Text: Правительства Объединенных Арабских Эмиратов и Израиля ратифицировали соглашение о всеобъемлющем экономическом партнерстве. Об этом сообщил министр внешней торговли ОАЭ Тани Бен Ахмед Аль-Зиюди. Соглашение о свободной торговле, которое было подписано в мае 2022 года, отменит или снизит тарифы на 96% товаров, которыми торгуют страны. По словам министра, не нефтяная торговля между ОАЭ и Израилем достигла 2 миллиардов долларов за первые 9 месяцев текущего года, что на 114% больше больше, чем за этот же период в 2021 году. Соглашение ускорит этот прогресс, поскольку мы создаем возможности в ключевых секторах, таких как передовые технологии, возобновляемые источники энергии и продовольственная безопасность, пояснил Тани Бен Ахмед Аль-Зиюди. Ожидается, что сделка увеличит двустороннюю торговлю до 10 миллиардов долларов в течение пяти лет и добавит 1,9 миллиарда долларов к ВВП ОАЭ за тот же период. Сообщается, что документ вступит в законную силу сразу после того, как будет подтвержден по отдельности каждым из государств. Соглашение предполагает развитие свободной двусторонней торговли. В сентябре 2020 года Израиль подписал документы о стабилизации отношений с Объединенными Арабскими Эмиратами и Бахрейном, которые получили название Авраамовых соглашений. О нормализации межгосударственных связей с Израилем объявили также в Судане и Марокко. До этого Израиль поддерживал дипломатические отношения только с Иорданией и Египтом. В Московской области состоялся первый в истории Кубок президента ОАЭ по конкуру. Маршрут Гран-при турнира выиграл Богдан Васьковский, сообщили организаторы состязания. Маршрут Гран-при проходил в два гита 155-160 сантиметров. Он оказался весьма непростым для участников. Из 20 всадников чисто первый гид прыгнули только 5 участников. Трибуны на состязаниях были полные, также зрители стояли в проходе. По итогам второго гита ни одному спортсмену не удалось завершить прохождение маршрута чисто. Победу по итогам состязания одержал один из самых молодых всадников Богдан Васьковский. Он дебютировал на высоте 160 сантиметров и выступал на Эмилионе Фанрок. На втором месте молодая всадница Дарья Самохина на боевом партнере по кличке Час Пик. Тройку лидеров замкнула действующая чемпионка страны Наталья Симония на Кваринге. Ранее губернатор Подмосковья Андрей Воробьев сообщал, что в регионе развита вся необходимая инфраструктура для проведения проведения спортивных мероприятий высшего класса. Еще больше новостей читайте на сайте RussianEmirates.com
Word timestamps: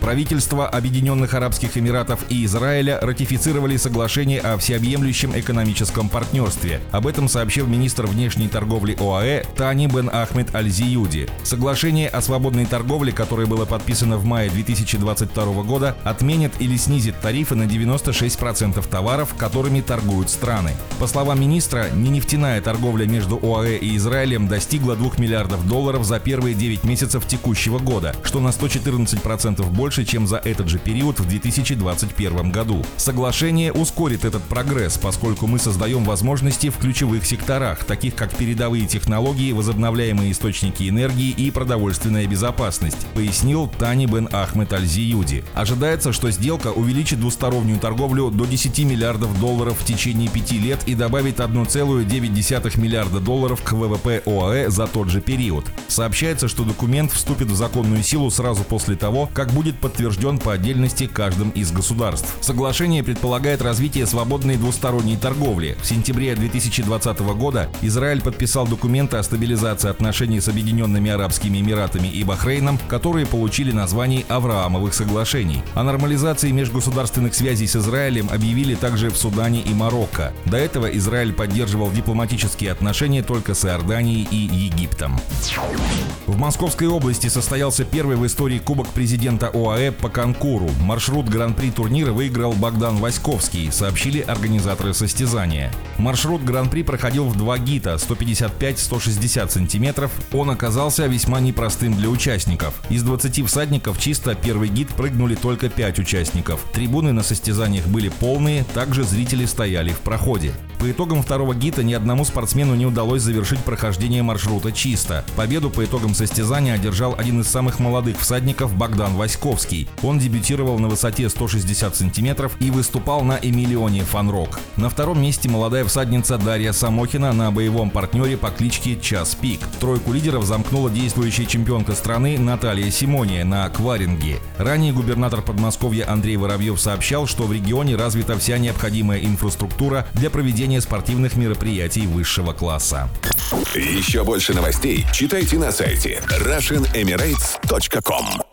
Правительства 0.00 0.66
Объединенных 0.66 1.34
Арабских 1.34 1.76
Эмиратов 1.76 2.20
и 2.30 2.44
Израиля 2.46 2.98
ратифицировали 3.00 3.76
соглашение 3.76 4.40
о 4.40 4.56
всеобъемлющем 4.56 5.38
экономическом 5.38 6.08
партнерстве. 6.08 6.80
Об 6.90 7.06
этом 7.06 7.28
сообщил 7.28 7.66
министр 7.66 8.06
внешней 8.06 8.48
торговли 8.48 8.96
ОАЭ 8.98 9.44
Тани 9.56 9.86
Бен 9.86 10.08
Ахмед 10.10 10.54
Аль-Зиюди. 10.54 11.28
Соглашение 11.44 12.08
о 12.08 12.22
свободной 12.22 12.64
торговле, 12.64 13.12
которое 13.12 13.46
было 13.46 13.66
подписано 13.66 14.16
в 14.16 14.24
мае 14.24 14.48
2022 14.50 15.62
года, 15.62 15.96
отменит 16.02 16.52
или 16.60 16.76
снизит 16.76 17.20
тарифы 17.20 17.54
на 17.54 17.64
96% 17.64 18.82
товаров, 18.88 19.34
которыми 19.36 19.82
торгуют 19.82 20.30
страны. 20.30 20.72
По 20.98 21.06
словам 21.06 21.40
министра, 21.40 21.90
не 21.90 22.08
нефтяная 22.08 22.60
торговля 22.62 23.06
между 23.06 23.36
ОАЭ 23.36 23.76
и 23.76 23.96
Израилем 23.96 24.48
достигла 24.48 24.96
2 24.96 25.12
миллиардов 25.18 25.68
долларов 25.68 26.04
за 26.04 26.18
первые 26.20 26.54
9 26.54 26.84
месяцев 26.84 27.26
текущего 27.26 27.78
года, 27.78 28.14
что 28.24 28.40
на 28.40 28.48
114% 28.48 29.62
больше 29.70 29.89
больше, 29.90 30.04
чем 30.04 30.28
за 30.28 30.36
этот 30.36 30.68
же 30.68 30.78
период 30.78 31.18
в 31.18 31.26
2021 31.26 32.52
году. 32.52 32.84
Соглашение 32.96 33.72
ускорит 33.72 34.24
этот 34.24 34.40
прогресс, 34.44 34.96
поскольку 34.96 35.48
мы 35.48 35.58
создаем 35.58 36.04
возможности 36.04 36.70
в 36.70 36.76
ключевых 36.76 37.26
секторах, 37.26 37.82
таких 37.82 38.14
как 38.14 38.32
передовые 38.32 38.86
технологии, 38.86 39.50
возобновляемые 39.50 40.30
источники 40.30 40.88
энергии 40.88 41.30
и 41.30 41.50
продовольственная 41.50 42.28
безопасность, 42.28 43.04
пояснил 43.14 43.66
Тани 43.66 44.06
Бен 44.06 44.28
Ахмед 44.30 44.72
Аль-Зиюди. 44.72 45.42
Ожидается, 45.54 46.12
что 46.12 46.30
сделка 46.30 46.68
увеличит 46.68 47.18
двустороннюю 47.18 47.80
торговлю 47.80 48.30
до 48.30 48.44
10 48.44 48.78
миллиардов 48.84 49.40
долларов 49.40 49.76
в 49.76 49.84
течение 49.84 50.28
пяти 50.28 50.60
лет 50.60 50.78
и 50.86 50.94
добавит 50.94 51.40
1,9 51.40 52.80
миллиарда 52.80 53.18
долларов 53.18 53.60
к 53.60 53.72
ВВП 53.72 54.22
ОАЭ 54.24 54.70
за 54.70 54.86
тот 54.86 55.08
же 55.08 55.20
период. 55.20 55.64
Сообщается, 55.88 56.46
что 56.46 56.62
документ 56.62 57.10
вступит 57.10 57.48
в 57.48 57.56
законную 57.56 58.04
силу 58.04 58.30
сразу 58.30 58.62
после 58.62 58.94
того, 58.94 59.28
как 59.34 59.50
будет 59.50 59.79
подтвержден 59.80 60.38
по 60.38 60.52
отдельности 60.52 61.06
каждым 61.06 61.50
из 61.50 61.72
государств. 61.72 62.36
Соглашение 62.40 63.02
предполагает 63.02 63.62
развитие 63.62 64.06
свободной 64.06 64.56
двусторонней 64.56 65.16
торговли. 65.16 65.76
В 65.82 65.86
сентябре 65.86 66.34
2020 66.34 67.20
года 67.20 67.68
Израиль 67.82 68.22
подписал 68.22 68.66
документы 68.66 69.16
о 69.16 69.22
стабилизации 69.22 69.88
отношений 69.88 70.40
с 70.40 70.48
Объединенными 70.48 71.10
Арабскими 71.10 71.58
Эмиратами 71.58 72.08
и 72.08 72.22
Бахрейном, 72.24 72.78
которые 72.88 73.26
получили 73.26 73.72
название 73.72 74.24
Авраамовых 74.28 74.94
соглашений. 74.94 75.62
О 75.74 75.82
нормализации 75.82 76.50
межгосударственных 76.50 77.34
связей 77.34 77.66
с 77.66 77.76
Израилем 77.76 78.28
объявили 78.30 78.74
также 78.74 79.10
в 79.10 79.16
Судане 79.16 79.62
и 79.62 79.72
Марокко. 79.72 80.32
До 80.44 80.56
этого 80.56 80.86
Израиль 80.86 81.32
поддерживал 81.32 81.90
дипломатические 81.90 82.72
отношения 82.72 83.22
только 83.22 83.54
с 83.54 83.64
Иорданией 83.64 84.28
и 84.30 84.36
Египтом. 84.36 85.18
В 86.26 86.36
Московской 86.36 86.86
области 86.86 87.28
состоялся 87.28 87.84
первый 87.84 88.16
в 88.16 88.26
истории 88.26 88.58
Кубок 88.58 88.88
президента 88.88 89.48
ОАЭ 89.48 89.69
по 89.92 90.08
конкуру. 90.08 90.68
Маршрут 90.80 91.28
Гран-при 91.28 91.70
турнира 91.70 92.12
выиграл 92.12 92.52
Богдан 92.52 92.96
Васьковский, 92.96 93.70
сообщили 93.70 94.20
организаторы 94.20 94.94
состязания. 94.94 95.72
Маршрут 95.98 96.42
Гран-при 96.42 96.82
проходил 96.82 97.26
в 97.26 97.36
два 97.36 97.58
гита 97.58 97.94
155-160 97.94 99.50
сантиметров. 99.50 100.10
Он 100.32 100.50
оказался 100.50 101.06
весьма 101.06 101.40
непростым 101.40 101.94
для 101.94 102.08
участников. 102.08 102.74
Из 102.90 103.02
20 103.02 103.46
всадников 103.46 103.98
чисто 103.98 104.34
первый 104.34 104.68
гид 104.68 104.88
прыгнули 104.88 105.34
только 105.34 105.68
5 105.68 105.98
участников. 106.00 106.64
Трибуны 106.72 107.12
на 107.12 107.22
состязаниях 107.22 107.86
были 107.86 108.08
полные, 108.08 108.64
также 108.74 109.04
зрители 109.04 109.44
стояли 109.44 109.92
в 109.92 110.00
проходе. 110.00 110.52
По 110.80 110.90
итогам 110.90 111.22
второго 111.22 111.54
гита 111.54 111.82
ни 111.82 111.92
одному 111.92 112.24
спортсмену 112.24 112.74
не 112.74 112.86
удалось 112.86 113.20
завершить 113.20 113.58
прохождение 113.58 114.22
маршрута 114.22 114.72
чисто. 114.72 115.26
Победу 115.36 115.68
по 115.68 115.84
итогам 115.84 116.14
состязания 116.14 116.72
одержал 116.72 117.14
один 117.18 117.42
из 117.42 117.48
самых 117.48 117.80
молодых 117.80 118.18
всадников 118.18 118.74
Богдан 118.74 119.14
Васьковский. 119.14 119.90
Он 120.02 120.18
дебютировал 120.18 120.78
на 120.78 120.88
высоте 120.88 121.28
160 121.28 121.94
сантиметров 121.94 122.56
и 122.60 122.70
выступал 122.70 123.20
на 123.24 123.38
Эмилионе 123.42 124.04
Фанрок. 124.04 124.58
На 124.76 124.88
втором 124.88 125.20
месте 125.20 125.50
молодая 125.50 125.84
всадница 125.84 126.38
Дарья 126.38 126.72
Самохина 126.72 127.34
на 127.34 127.50
боевом 127.50 127.90
партнере 127.90 128.38
по 128.38 128.48
кличке 128.48 128.98
Час 128.98 129.34
Пик. 129.34 129.60
Тройку 129.80 130.14
лидеров 130.14 130.46
замкнула 130.46 130.88
действующая 130.88 131.44
чемпионка 131.44 131.92
страны 131.92 132.38
Наталья 132.38 132.90
Симония 132.90 133.44
на 133.44 133.68
Кваринге. 133.68 134.38
Ранее 134.56 134.94
губернатор 134.94 135.42
Подмосковья 135.42 136.10
Андрей 136.10 136.38
Воробьев 136.38 136.80
сообщал, 136.80 137.26
что 137.26 137.42
в 137.42 137.52
регионе 137.52 137.96
развита 137.96 138.38
вся 138.38 138.56
необходимая 138.56 139.20
инфраструктура 139.20 140.06
для 140.14 140.30
проведения 140.30 140.69
проведения 140.70 140.80
спортивных 140.80 141.36
мероприятий 141.36 142.06
высшего 142.06 142.52
класса. 142.52 143.08
Еще 143.74 144.22
больше 144.24 144.54
новостей 144.54 145.04
читайте 145.12 145.58
на 145.58 145.72
сайте 145.72 146.22
RussianEmirates.com 146.28 148.49